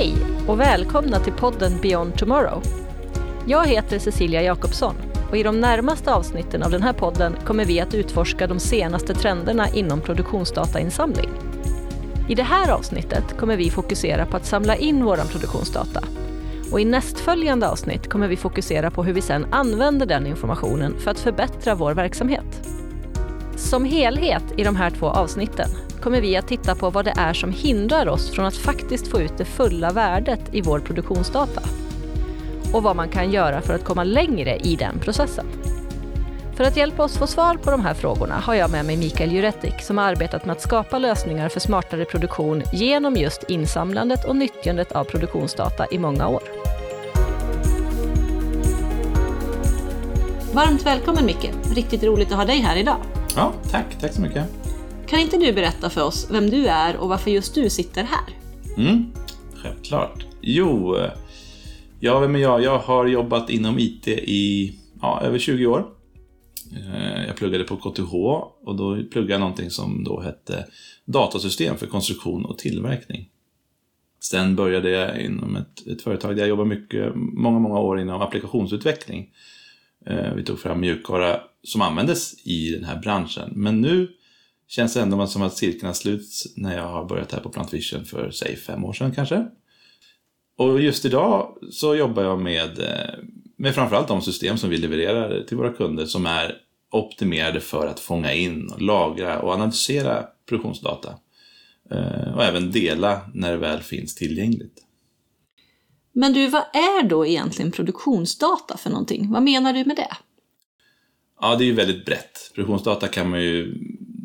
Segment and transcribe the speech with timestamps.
[0.00, 0.14] Hej
[0.48, 2.62] och välkomna till podden Beyond Tomorrow.
[3.46, 4.94] Jag heter Cecilia Jakobsson
[5.30, 9.14] och i de närmaste avsnitten av den här podden kommer vi att utforska de senaste
[9.14, 11.30] trenderna inom produktionsdatainsamling.
[12.28, 16.04] I det här avsnittet kommer vi fokusera på att samla in vår produktionsdata.
[16.72, 21.10] Och i nästföljande avsnitt kommer vi fokusera på hur vi sedan använder den informationen för
[21.10, 22.68] att förbättra vår verksamhet.
[23.56, 25.68] Som helhet i de här två avsnitten
[26.00, 29.20] kommer vi att titta på vad det är som hindrar oss från att faktiskt få
[29.20, 31.62] ut det fulla värdet i vår produktionsdata.
[32.72, 35.46] Och vad man kan göra för att komma längre i den processen.
[36.56, 39.32] För att hjälpa oss få svar på de här frågorna har jag med mig Mikael
[39.32, 44.36] Juretic som har arbetat med att skapa lösningar för smartare produktion genom just insamlandet och
[44.36, 46.42] nyttjandet av produktionsdata i många år.
[50.54, 51.50] Varmt välkommen Micke!
[51.74, 52.96] Riktigt roligt att ha dig här idag.
[53.36, 53.86] Ja, tack.
[54.00, 54.59] Tack så mycket.
[55.10, 58.36] Kan inte du berätta för oss vem du är och varför just du sitter här?
[58.76, 59.04] Mm,
[59.54, 60.26] självklart.
[60.40, 60.96] Jo,
[62.00, 62.62] ja, vem är jag?
[62.62, 65.86] Jag har jobbat inom IT i ja, över 20 år.
[66.76, 68.14] Eh, jag pluggade på KTH
[68.64, 70.66] och då pluggade jag någonting som då hette
[71.04, 73.28] datasystem för konstruktion och tillverkning.
[74.20, 78.20] Sen började jag inom ett, ett företag där jag jobbade mycket, många, många år inom
[78.20, 79.30] applikationsutveckling.
[80.06, 83.52] Eh, vi tog fram mjukvara som användes i den här branschen.
[83.54, 84.08] Men nu
[84.70, 88.04] känns det ändå som att cirkeln har sluts när jag har börjat här på Plantvision
[88.04, 89.46] för, säg fem år sedan kanske.
[90.56, 93.14] Och just idag så jobbar jag med, eh,
[93.56, 96.56] med framförallt de system som vi levererar till våra kunder som är
[96.92, 101.14] optimerade för att fånga in, lagra och analysera produktionsdata.
[101.90, 104.84] Eh, och även dela när det väl finns tillgängligt.
[106.12, 109.30] Men du, vad är då egentligen produktionsdata för någonting?
[109.30, 110.16] Vad menar du med det?
[111.40, 112.50] Ja, det är ju väldigt brett.
[112.54, 113.74] Produktionsdata kan man ju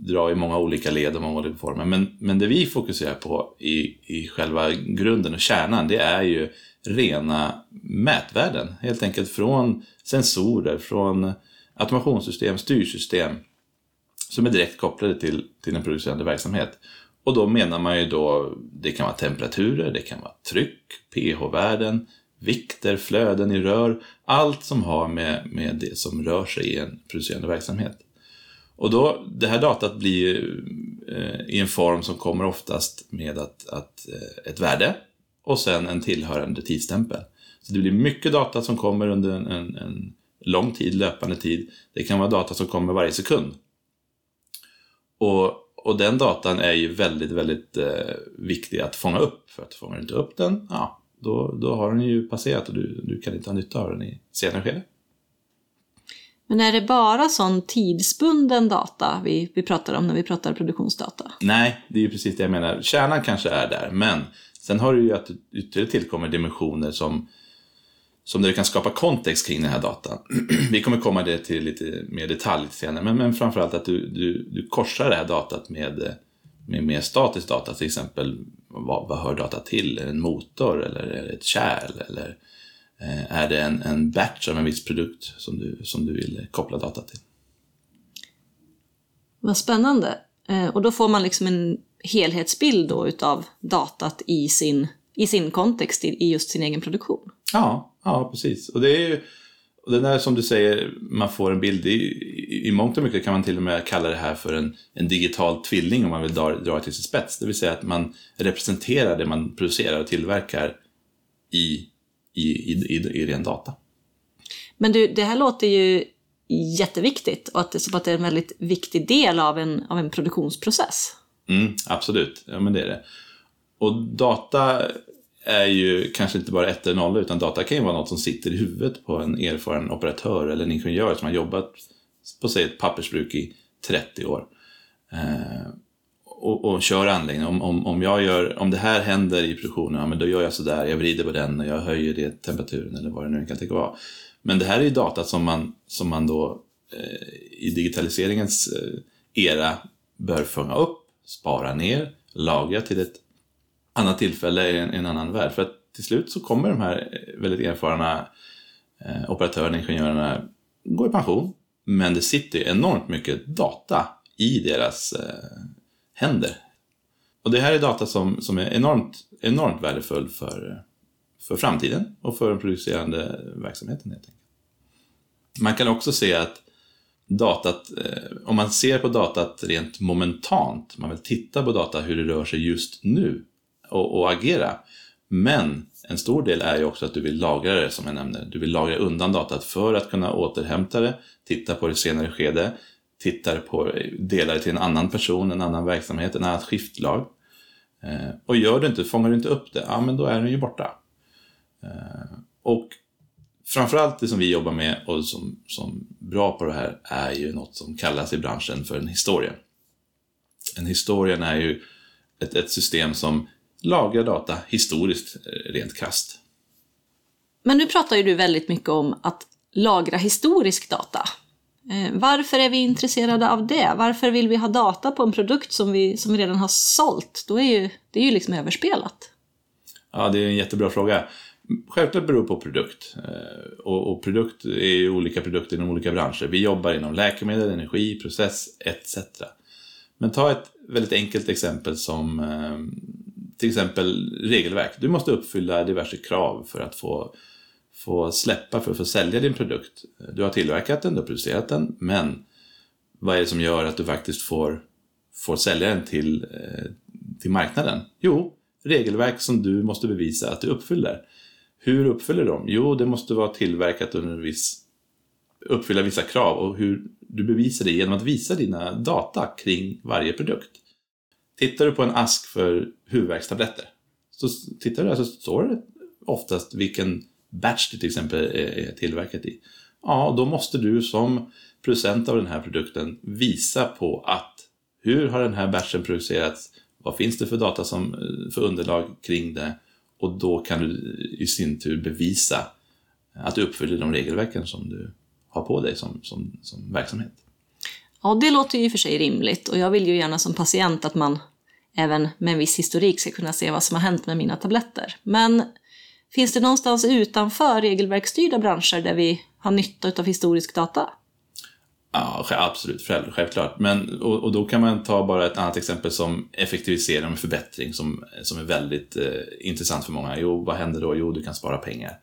[0.08, 1.86] dra i många olika led och många olika former.
[1.86, 3.80] Men, men det vi fokuserar på i,
[4.16, 6.50] i själva grunden och kärnan, det är ju
[6.88, 8.68] rena mätvärden.
[8.82, 11.32] Helt enkelt från sensorer, från
[11.74, 13.36] automationssystem, styrsystem
[14.30, 16.80] som är direkt kopplade till, till en producerande verksamhet.
[17.24, 20.84] Och då menar man ju då, det kan vara temperaturer, det kan vara tryck,
[21.16, 22.08] pH-värden,
[22.40, 27.00] vikter, flöden i rör, allt som har med, med det som rör sig i en
[27.12, 27.98] producerande verksamhet.
[28.76, 30.60] Och då, det här datat blir
[31.08, 34.96] eh, i en form som kommer oftast med att, att eh, ett värde
[35.44, 37.20] och sen en tillhörande tidsstämpel.
[37.62, 41.70] Så det blir mycket data som kommer under en, en, en lång tid, löpande tid.
[41.94, 43.54] Det kan vara data som kommer varje sekund.
[45.18, 49.50] Och, och den datan är ju väldigt, väldigt eh, viktig att fånga upp.
[49.50, 52.76] För att fångar du inte upp den, ja, då, då har den ju passerat och
[52.76, 54.82] du, du kan inte ha nytta av den i senare skede.
[56.48, 61.32] Men är det bara sån tidsbunden data vi, vi pratar om när vi pratar produktionsdata?
[61.42, 62.82] Nej, det är ju precis det jag menar.
[62.82, 64.22] Kärnan kanske är där, men
[64.60, 67.28] sen har du ju att ytterligare tillkommer dimensioner som,
[68.24, 70.18] som där du kan skapa kontext kring den här datan.
[70.72, 74.44] vi kommer komma det till lite mer detalj senare, men, men framförallt att du, du,
[74.44, 76.16] du korsar det här datat med,
[76.68, 79.98] med mer statisk data, till exempel vad, vad hör data till?
[79.98, 82.02] Är det en motor eller är det ett kärl?
[82.10, 82.75] Eller Eh,
[83.30, 86.78] är det en, en batch av en viss produkt som du, som du vill koppla
[86.78, 87.20] data till.
[89.40, 90.18] Vad spännande.
[90.48, 95.52] Eh, och då får man liksom en helhetsbild då utav datat i sin, i sin
[95.52, 97.32] kontext, i just sin egen produktion.
[97.54, 98.70] Ja, ja precis.
[98.70, 99.22] Och det är ju,
[99.86, 103.04] och det där som du säger, man får en bild, i, i, i mångt och
[103.04, 106.10] mycket kan man till och med kalla det här för en, en digital tvilling om
[106.10, 107.40] man vill dra, dra till sin spets.
[107.40, 110.76] Det vill säga att man representerar det man producerar och tillverkar
[111.52, 111.90] i
[112.36, 113.74] i, i, i, i ren data.
[114.78, 116.04] Men du, det här låter ju
[116.80, 120.10] jätteviktigt och att det, att det är en väldigt viktig del av en, av en
[120.10, 121.16] produktionsprocess.
[121.50, 123.04] Mm, absolut, ja men det är det.
[123.78, 124.82] Och data
[125.44, 128.18] är ju kanske inte bara ett eller noll, utan data kan ju vara något som
[128.18, 131.72] sitter i huvudet på en erfaren operatör eller en ingenjör som har jobbat
[132.42, 133.56] på säg ett pappersbruk i
[133.88, 134.48] 30 år.
[136.46, 137.48] Och, och kör anläggningen.
[137.48, 140.42] Om, om, om, jag gör, om det här händer i produktionen, ja, men då gör
[140.42, 143.46] jag sådär, jag vrider på den och jag höjer det temperaturen eller vad det nu
[143.46, 143.96] kan tänka vara.
[144.42, 149.00] Men det här är ju data som man, som man då eh, i digitaliseringens eh,
[149.44, 149.78] era
[150.18, 153.14] bör fånga upp, spara ner, lagra till ett
[153.94, 155.52] annat tillfälle i en, en, annan värld.
[155.52, 158.28] För att till slut så kommer de här eh, väldigt erfarna
[159.06, 160.50] eh, operatörerna, ingenjörerna
[160.84, 161.54] gå i pension.
[161.86, 165.76] Men det sitter enormt mycket data i deras eh,
[166.16, 166.58] händer.
[167.44, 170.84] Och det här är data som, som är enormt, enormt värdefull för,
[171.48, 174.42] för framtiden och för den producerande verksamheten helt enkelt.
[175.60, 176.62] Man kan också se att
[177.28, 182.16] datat, eh, om man ser på datat rent momentant, man vill titta på data hur
[182.16, 183.46] det rör sig just nu
[183.90, 184.80] och, och agera,
[185.28, 188.48] Men en stor del är ju också att du vill lagra det som jag nämnde.
[188.52, 192.72] Du vill lagra undan datat för att kunna återhämta det, titta på det senare skede,
[193.32, 197.28] tittar på, delar det till en annan person, en annan verksamhet, en annat skiftlag.
[198.04, 200.52] Eh, och gör du inte, fångar du inte upp det, ja men då är den
[200.52, 201.00] ju borta.
[201.84, 202.90] Eh, och
[203.68, 207.54] framförallt det som vi jobbar med och som, som bra på det här är ju
[207.54, 209.54] något som kallas i branschen för en historia.
[210.78, 211.82] En historia är ju
[212.40, 213.48] ett, ett system som
[213.82, 216.40] lagrar data historiskt, eh, rent krast.
[217.64, 219.44] Men nu pratar ju du väldigt mycket om att
[219.74, 221.30] lagra historisk data.
[221.92, 223.94] Eh, varför är vi intresserade av det?
[223.98, 227.46] Varför vill vi ha data på en produkt som vi, som vi redan har sålt?
[227.48, 229.32] Då är ju, det är ju liksom överspelat.
[230.12, 231.28] Ja, det är en jättebra fråga.
[231.90, 233.16] Självklart beror det på produkt.
[233.18, 236.48] Eh, och, och produkt är ju olika produkter inom olika branscher.
[236.48, 239.18] Vi jobbar inom läkemedel, energi, process etc.
[240.18, 243.06] Men ta ett väldigt enkelt exempel som eh,
[243.58, 244.92] till exempel regelverk.
[245.00, 247.36] Du måste uppfylla diverse krav för att få,
[247.96, 250.06] få släppa, för att få sälja din produkt.
[250.34, 252.46] Du har tillverkat den, du har producerat den, men
[253.20, 254.84] vad är det som gör att du faktiskt får,
[255.34, 256.92] får sälja den till, eh,
[257.42, 258.02] till marknaden?
[258.20, 261.22] Jo, regelverk som du måste bevisa att du uppfyller.
[261.80, 262.66] Hur uppfyller de?
[262.68, 264.82] Jo, det måste vara tillverkat under en viss
[265.70, 270.34] uppfylla vissa krav och hur du bevisar det genom att visa dina data kring varje
[270.34, 270.72] produkt.
[271.58, 273.86] Tittar du på en ask för huvudvärkstabletter,
[274.32, 274.48] så
[274.80, 275.82] tittar du där så står det
[276.26, 277.24] oftast vilken
[277.62, 279.60] batch det till exempel är tillverkat i.
[280.02, 284.54] Ja, då måste du som producent av den här produkten visa på att
[285.02, 286.70] hur har den här batchen producerats?
[286.98, 289.80] Vad finns det för data som, eh, för underlag kring det?
[290.20, 292.68] Och då kan du i sin tur bevisa
[293.34, 295.14] att du uppfyller de regelverken som du
[295.50, 297.34] har på dig som, som, som verksamhet.
[298.24, 300.54] Ja, det låter ju i och för sig rimligt och jag vill ju gärna som
[300.54, 301.40] patient att man
[301.98, 305.16] även med en viss historik ska kunna se vad som har hänt med mina tabletter.
[305.24, 305.64] Men
[306.34, 311.10] finns det någonstans utanför regelverksstyrda branscher där vi har nytta av historisk data?
[312.12, 313.80] Ja, absolut, självklart.
[313.80, 317.94] Men, och, och, då kan man ta bara ett annat exempel som effektivisering och förbättring
[317.94, 320.40] som, som är väldigt eh, intressant för många.
[320.40, 321.16] Jo, vad händer då?
[321.16, 322.20] Jo, du kan spara pengar.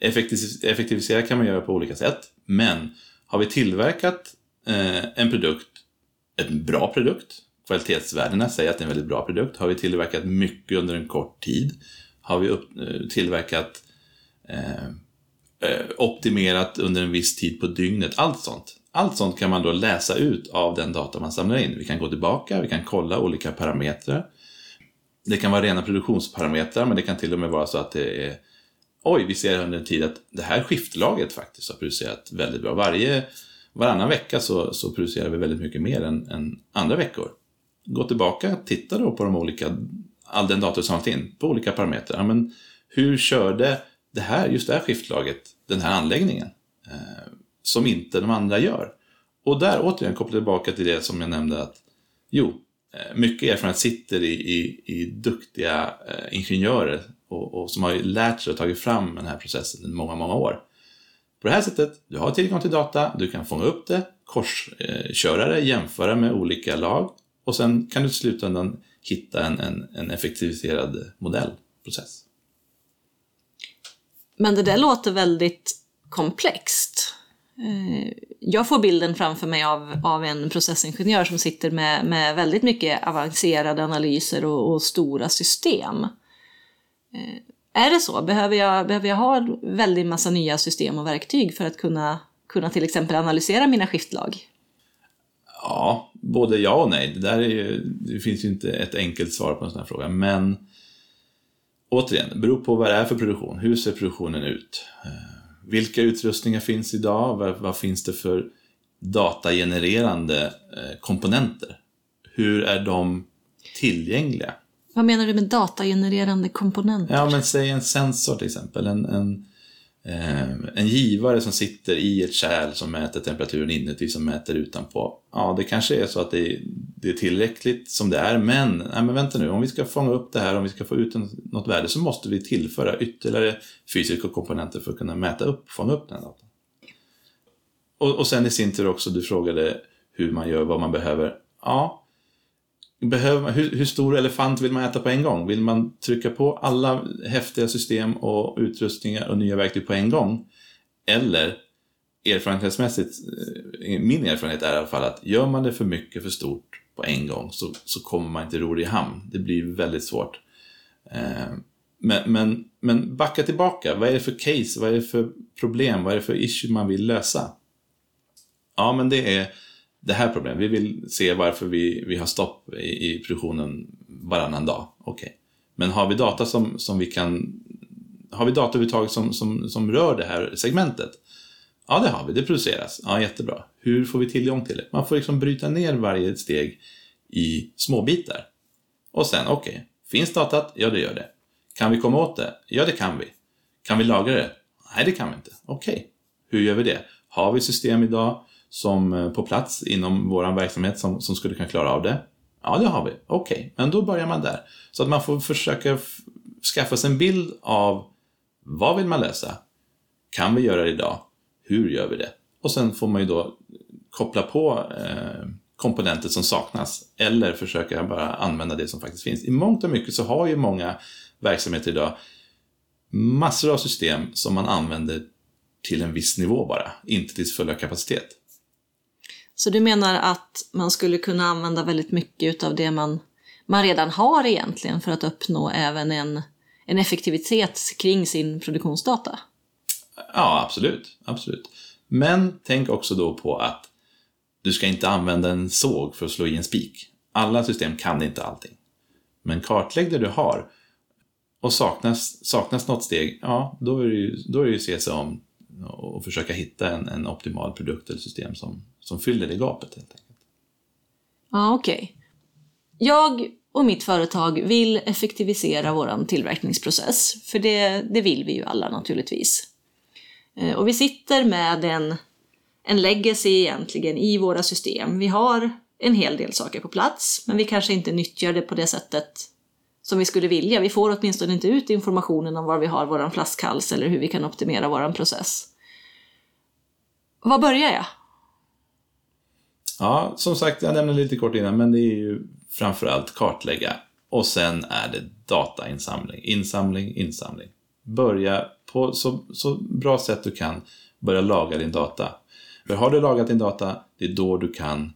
[0.00, 2.94] Effektiv, effektivisera kan man göra på olika sätt, men
[3.26, 4.34] har vi tillverkat
[4.66, 5.68] eh, en produkt,
[6.36, 7.34] en bra produkt,
[7.66, 9.56] kvalitetsvärdena säger att det är en väldigt bra produkt.
[9.56, 11.74] Har vi tillverkat mycket under en kort tid?
[12.26, 13.82] Har vi upp, eh, tillverkat
[14.48, 14.86] eh,
[15.70, 18.12] eh, optimerat under en viss tid på dygnet?
[18.16, 18.76] Allt sånt.
[18.92, 21.78] Allt sånt kan man då läsa ut av den data man samlar in.
[21.78, 24.26] Vi kan gå tillbaka, vi kan kolla olika parametrar.
[25.24, 28.26] Det kan vara rena produktionsparametrar, men det kan till och med vara så att det
[28.26, 28.36] är
[29.02, 32.74] Oj, vi ser under en tid att det här skiftlaget faktiskt har producerat väldigt bra.
[32.74, 33.24] Varje,
[33.72, 37.30] varannan vecka så, så producerar vi väldigt mycket mer än, än andra veckor
[37.86, 39.76] gå tillbaka, titta då på de olika,
[40.26, 42.24] all den data som har in på olika parametrar.
[42.24, 42.52] Men
[42.88, 43.82] hur körde
[44.14, 46.48] det här, just det här skiftlaget, den här anläggningen?
[46.86, 47.32] Eh,
[47.62, 48.92] som inte de andra gör.
[49.44, 51.76] Och där återigen kopplar tillbaka till det som jag nämnde att
[52.30, 52.54] jo,
[52.94, 58.40] eh, mycket erfarenhet sitter i, i, i duktiga eh, ingenjörer och, och, som har lärt
[58.40, 60.60] sig och tagit fram den här processen i många, många år.
[61.42, 65.48] På det här sättet, du har tillgång till data, du kan fånga upp det, korsköra
[65.48, 67.10] det, jämföra med olika lag
[67.44, 72.22] och sen kan du i slutändan hitta en, en, en effektiviserad modellprocess.
[74.38, 75.72] Men det där låter väldigt
[76.08, 77.14] komplext.
[77.58, 82.62] Eh, jag får bilden framför mig av, av en processingenjör som sitter med, med väldigt
[82.62, 86.04] mycket avancerade analyser och, och stora system.
[87.14, 88.22] Eh, är det så?
[88.22, 92.20] Behöver jag, behöver jag ha en väldig massa nya system och verktyg för att kunna,
[92.48, 94.36] kunna till exempel analysera mina skiftlag?
[95.62, 97.12] Ja, både ja och nej.
[97.14, 99.86] Det, där är ju, det finns ju inte ett enkelt svar på en sån här
[99.86, 100.08] fråga.
[100.08, 100.56] Men
[101.88, 103.58] återigen, det beror på vad det är för produktion.
[103.58, 104.84] Hur ser produktionen ut?
[105.04, 105.10] Eh,
[105.66, 107.36] vilka utrustningar finns idag?
[107.36, 108.44] Vad, vad finns det för
[109.00, 111.80] datagenererande eh, komponenter?
[112.34, 113.26] Hur är de
[113.80, 114.54] tillgängliga?
[114.94, 117.14] Vad menar du med datagenererande komponenter?
[117.14, 118.86] Ja, men säg en sensor till exempel.
[118.86, 119.46] En, en,
[120.08, 125.18] Eh, en givare som sitter i ett kärl som mäter temperaturen inuti som mäter utanpå.
[125.32, 126.60] Ja, det kanske är så att det är,
[126.96, 130.10] det är tillräckligt som det är, men, nej, men vänta nu, om vi ska fånga
[130.10, 132.98] upp det här, om vi ska få ut en, något värde så måste vi tillföra
[132.98, 133.56] ytterligare
[133.94, 136.48] fysiska komponenter för att kunna mäta upp, fånga upp den datan.
[137.98, 139.80] Och, och sen i sin tur också, du frågade
[140.12, 141.34] hur man gör, vad man behöver.
[141.62, 142.05] Ja,
[143.00, 145.46] Behöver man, hur, hur, stor elefant vill man äta på en gång?
[145.46, 150.46] Vill man trycka på alla häftiga system och utrustningar och nya verktyg på en gång?
[151.06, 151.56] Eller
[152.24, 153.18] erfarenhetsmässigt,
[153.86, 156.82] eh, min erfarenhet är i alla fall att gör man det för mycket, för stort
[156.96, 159.30] på en gång så, så kommer man inte ro i hamn.
[159.32, 160.40] Det blir väldigt svårt.
[161.10, 161.54] Eh,
[161.98, 163.94] men, men, men backa tillbaka.
[163.94, 164.80] Vad är det för case?
[164.80, 166.04] Vad är det för problem?
[166.04, 167.52] Vad är det för issue man vill lösa?
[168.76, 169.52] Ja, men det är
[170.06, 170.60] det här problemet.
[170.60, 174.88] Vi vill se varför vi, vi har stopp i, i produktionen varannan dag.
[174.98, 175.26] Okej.
[175.26, 175.36] Okay.
[175.74, 177.60] Men har vi data som, som vi kan...
[178.30, 181.10] Har vi data överhuvudtaget som, som, som rör det här segmentet?
[181.88, 182.32] Ja, det har vi.
[182.32, 183.00] Det produceras.
[183.04, 183.64] Ja, jättebra.
[183.80, 184.88] Hur får vi tillgång till det?
[184.92, 186.80] Man får liksom bryta ner varje steg
[187.28, 188.46] i små bitar.
[189.12, 190.72] Och sen, okej, okay, finns datat?
[190.76, 191.26] Ja, det gör det.
[191.74, 192.54] Kan vi komma åt det?
[192.66, 193.24] Ja, det kan vi.
[193.82, 194.50] Kan vi lagra det?
[194.96, 195.50] Nej, det kan vi inte.
[195.64, 196.04] Okej, okay.
[196.48, 196.98] hur gör vi det?
[197.28, 201.68] Har vi system idag som eh, på plats inom vår verksamhet som, som skulle kunna
[201.68, 202.18] klara av det?
[202.62, 203.10] Ja, det har vi.
[203.26, 203.70] Okej, okay.
[203.76, 204.60] men då börjar man där.
[204.92, 205.98] Så att man får försöka
[206.74, 208.04] skaffa sig en bild av
[208.64, 209.58] vad vill man lösa?
[210.30, 211.20] Kan vi göra det idag?
[211.62, 212.28] Hur gör vi det?
[212.62, 213.54] Och sen får man ju då
[214.10, 219.44] koppla på eh, komponenter som saknas eller försöka bara använda det som faktiskt finns.
[219.44, 220.96] I mångt och mycket så har ju många
[221.40, 222.16] verksamheter idag
[223.10, 225.22] massor av system som man använder
[225.88, 228.26] till en viss nivå bara, inte till fulla kapacitet.
[229.58, 233.20] Så du menar att man skulle kunna använda väldigt mycket av det man,
[233.66, 236.42] man redan har egentligen för att uppnå även en,
[236.86, 239.38] en effektivitet kring sin produktionsdata?
[240.34, 241.18] Ja, absolut.
[241.24, 241.68] absolut.
[242.08, 243.86] Men tänk också då på att
[244.62, 247.06] du ska inte använda en såg för att slå i en spik.
[247.32, 248.76] Alla system kan inte allting.
[249.42, 250.70] Men kartlägg det du har
[251.60, 255.00] och saknas, saknas något steg, ja, då är det ju, då är det ju se
[255.00, 255.40] sig om
[255.84, 260.10] och försöka hitta en, en optimal produkt eller system som, som fyller det gapet helt
[260.10, 260.38] enkelt.
[261.50, 261.94] Ja, okej.
[261.94, 262.08] Okay.
[262.98, 268.90] Jag och mitt företag vill effektivisera vår tillverkningsprocess, för det, det vill vi ju alla
[268.90, 269.64] naturligtvis.
[270.56, 272.14] Eh, och vi sitter med en,
[272.84, 275.18] en legacy egentligen i våra system.
[275.18, 278.74] Vi har en hel del saker på plats, men vi kanske inte nyttjar det på
[278.74, 279.50] det sättet
[280.06, 280.80] som vi skulle vilja.
[280.80, 284.28] Vi får åtminstone inte ut informationen om var vi har våran flaskhals eller hur vi
[284.28, 285.66] kan optimera våran process.
[287.42, 288.06] Var börjar jag?
[289.98, 293.96] Ja, som sagt, jag nämnde lite kort innan, men det är ju framförallt kartlägga
[294.30, 296.40] och sen är det datainsamling.
[296.44, 297.68] Insamling, insamling.
[298.02, 300.82] Börja på så, så bra sätt du kan
[301.18, 302.28] börja laga din data.
[302.86, 305.12] För har du lagat din data, det är då du kan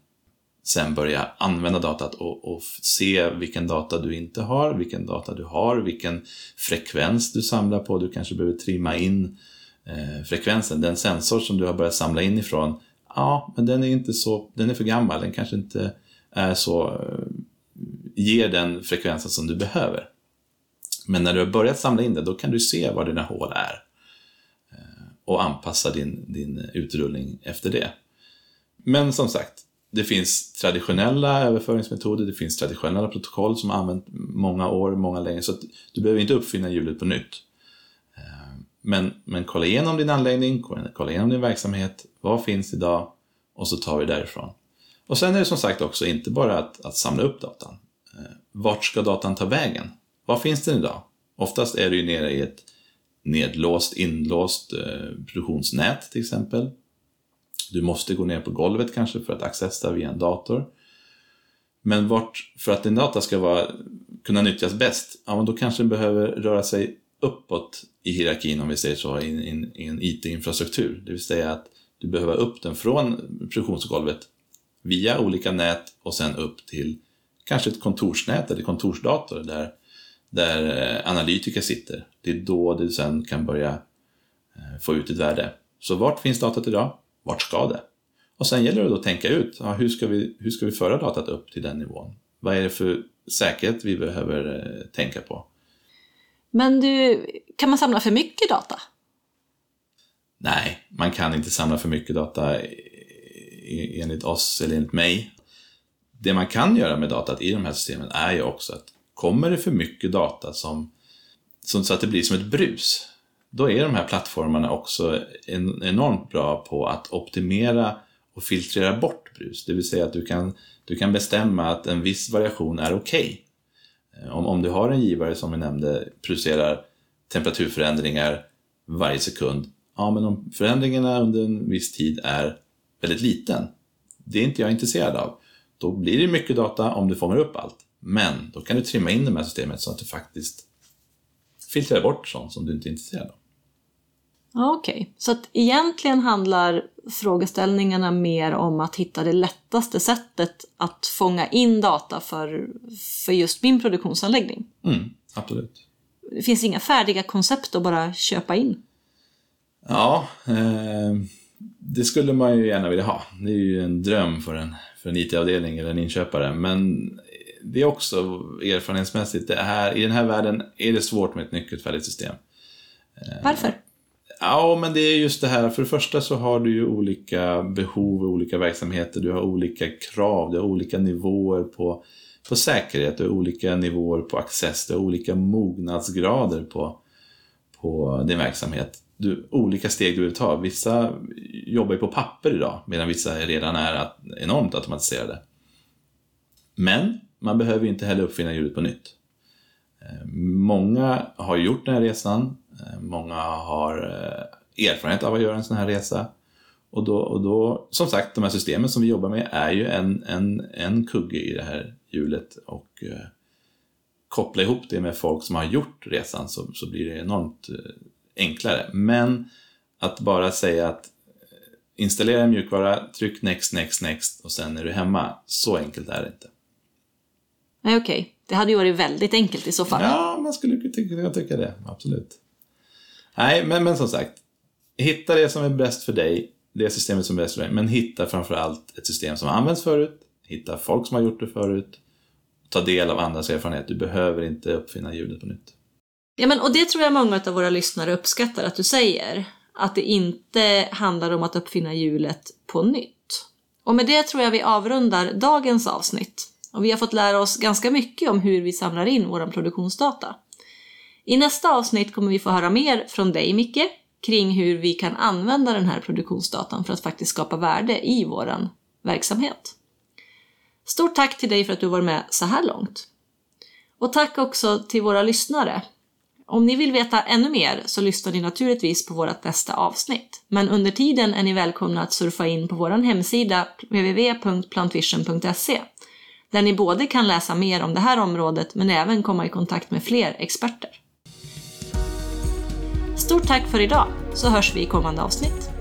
[0.62, 5.44] sen börja använda datat och, och, se vilken data du inte har, vilken data du
[5.44, 6.24] har, vilken
[6.56, 7.98] frekvens du samlar på.
[7.98, 9.38] Du kanske behöver trimma in
[9.86, 10.80] eh, frekvensen.
[10.80, 14.50] Den sensor som du har börjat samla in ifrån, ja, men den är inte så,
[14.54, 15.92] den är för gammal, den kanske inte
[16.30, 17.24] är så, eh,
[18.16, 20.08] ger den frekvensen som du behöver.
[21.06, 23.52] Men när du har börjat samla in det, då kan du se var dina hål
[23.52, 23.82] är
[24.72, 27.90] eh, och anpassa din, din utrullning efter det.
[28.84, 34.68] Men som sagt, det finns traditionella överföringsmetoder, det finns traditionella protokoll som har använt många
[34.68, 35.60] år, många länge, så att
[35.92, 37.42] du behöver inte uppfinna hjulet på nytt.
[38.16, 40.62] Eh, men, men kolla igenom din anläggning,
[40.94, 43.12] kolla igenom din verksamhet, vad finns idag?
[43.54, 44.52] Och så tar vi därifrån.
[45.06, 47.76] Och sen är det som sagt också inte bara att, att samla upp datan.
[48.18, 49.90] Eh, vart ska datan ta vägen?
[50.26, 51.02] Var finns den idag?
[51.36, 52.64] Oftast är det ju nere i ett
[53.24, 56.70] nedlåst, inlåst eh, produktionsnät till exempel.
[57.72, 60.66] Du måste gå ner på golvet kanske för att accessa via en dator.
[61.82, 63.66] Men vart, för att din data ska vara,
[64.24, 68.68] kunna nyttjas bäst, ja, men då kanske den behöver röra sig uppåt i hierarkin om
[68.68, 71.02] vi säger så, i, en in, en IT-infrastruktur.
[71.06, 71.66] Det vill säga att
[71.98, 74.18] du behöver upp den från produktionsgolvet
[74.82, 76.98] via olika nät och sen upp till
[77.44, 79.70] kanske ett kontorsnät eller kontorsdator där,
[80.30, 82.06] där eh, analytiker sitter.
[82.20, 83.70] Det är då du sen kan börja
[84.56, 85.54] eh, få ut ett värde.
[85.80, 86.98] Så vart finns datat idag?
[87.22, 87.80] Vart ska det?
[88.36, 90.72] Och sen gäller det då att tänka ut, ja, hur, ska vi, hur ska vi
[90.72, 92.14] föra datat upp till den nivån?
[92.40, 93.02] Vad är det för
[93.38, 95.46] säkerhet vi behöver eh, tänka på?
[96.50, 98.80] Men du, kan man samla för mycket data?
[100.38, 102.56] Nej, man kan inte samla för mycket data
[103.70, 105.34] enligt oss eller enligt mig.
[106.12, 108.84] Det man kan göra med datat i de här systemen är ju också att
[109.14, 110.92] kommer det för mycket data som,
[111.64, 113.08] som så att det blir som ett brus,
[113.50, 117.96] då är de här plattformarna också en, enormt bra på att optimera
[118.34, 119.64] och filtrera bort brus.
[119.64, 120.54] Det vill säga att du kan,
[120.84, 123.44] du kan bestämma att en viss variation är okej.
[124.12, 124.30] Okay.
[124.30, 126.80] Om, om du har en givare som vi nämnde producerar
[127.32, 128.44] temperaturförändringar
[128.86, 129.66] varje sekund,
[129.96, 132.56] ja men om förändringarna under en viss tid är
[133.00, 133.66] väldigt liten,
[134.24, 135.38] det är inte jag intresserad av.
[135.78, 137.76] Då blir det mycket data om du fångar upp allt.
[138.00, 140.64] Men då kan du trimma in det här systemet så att du faktiskt
[141.72, 143.39] filtrerar bort sånt som du inte är intresserad av.
[144.54, 145.06] Okej, okay.
[145.16, 151.80] så att egentligen handlar frågeställningarna mer om att hitta det lättaste sättet att fånga in
[151.80, 152.68] data för,
[153.26, 154.66] för just min produktionsanläggning?
[154.84, 155.86] Mm, absolut.
[156.30, 158.82] det finns inga färdiga koncept att bara köpa in.
[159.88, 161.14] Ja, eh,
[161.78, 163.22] det skulle man ju gärna vilja ha.
[163.40, 166.54] Det är ju en dröm för en, för en IT-avdelning eller en inköpare.
[166.54, 167.10] Men
[167.64, 168.16] det är också
[168.62, 172.34] erfarenhetsmässigt, det här, i den här världen är det svårt med ett nyckelfärdigt system.
[173.42, 173.74] Varför?
[174.40, 175.70] Ja, men det är just det här.
[175.70, 179.20] För det första så har du ju olika behov i olika verksamheter.
[179.20, 182.04] Du har olika krav, du har olika nivåer på,
[182.48, 187.00] på säkerhet, du har olika nivåer på access, du har olika mognadsgrader på,
[187.80, 188.98] på din verksamhet.
[189.16, 190.56] Du, olika steg du vill ta.
[190.56, 191.12] Vissa
[191.66, 194.08] jobbar ju på papper idag, medan vissa redan är
[194.40, 195.38] enormt automatiserade.
[196.74, 199.16] Men man behöver ju inte heller uppfinna hjulet på nytt.
[200.02, 202.56] Eh, många har gjort den här resan
[203.00, 206.26] många har eh, erfarenhet av att göra en sån här resa.
[206.90, 209.86] Och då, och då, som sagt, de här systemen som vi jobbar med är ju
[209.86, 212.56] en, en, en kugge i det här hjulet.
[212.66, 213.26] Och eh,
[214.28, 218.46] koppla ihop det med folk som har gjort resan så, så blir det enormt eh,
[218.46, 218.90] enklare.
[218.92, 219.50] Men
[219.98, 224.84] att bara säga att eh, installera en mjukvara, tryck next, next, next och sen är
[224.84, 225.34] du hemma.
[225.46, 226.48] Så enkelt är det inte.
[227.80, 228.20] Nej, okej.
[228.20, 228.32] Okay.
[228.46, 230.02] Det hade ju varit väldigt enkelt i så fall.
[230.02, 230.76] Ja, man skulle
[231.08, 231.74] kunna tycka det.
[231.86, 232.40] Absolut.
[233.36, 234.38] Nej, men, men som sagt.
[234.96, 237.88] Hitta det som är bäst för dig, det systemet som är bäst för dig, men
[237.88, 242.00] hitta framförallt ett system som har använts förut, hitta folk som har gjort det förut,
[242.68, 243.88] ta del av andras erfarenhet.
[243.88, 245.74] Du behöver inte uppfinna hjulet på nytt.
[246.36, 249.44] Ja, men, och det tror jag många av våra lyssnare uppskattar att du säger.
[249.74, 253.46] Att det inte handlar om att uppfinna hjulet på nytt.
[253.84, 256.46] Och med det tror jag vi avrundar dagens avsnitt.
[256.72, 260.36] Och vi har fått lära oss ganska mycket om hur vi samlar in vår produktionsdata.
[261.24, 263.90] I nästa avsnitt kommer vi få höra mer från dig Micke
[264.26, 268.68] kring hur vi kan använda den här produktionsdatan för att faktiskt skapa värde i vår
[269.02, 269.74] verksamhet.
[270.84, 273.06] Stort tack till dig för att du var med så här långt.
[273.98, 275.82] Och tack också till våra lyssnare.
[276.46, 280.42] Om ni vill veta ännu mer så lyssnar ni naturligtvis på vårt nästa avsnitt.
[280.48, 285.80] Men under tiden är ni välkomna att surfa in på vår hemsida www.plantvision.se
[286.50, 289.90] där ni både kan läsa mer om det här området men även komma i kontakt
[289.90, 290.99] med fler experter.
[293.20, 295.79] Stort tack för idag, så hörs vi i kommande avsnitt.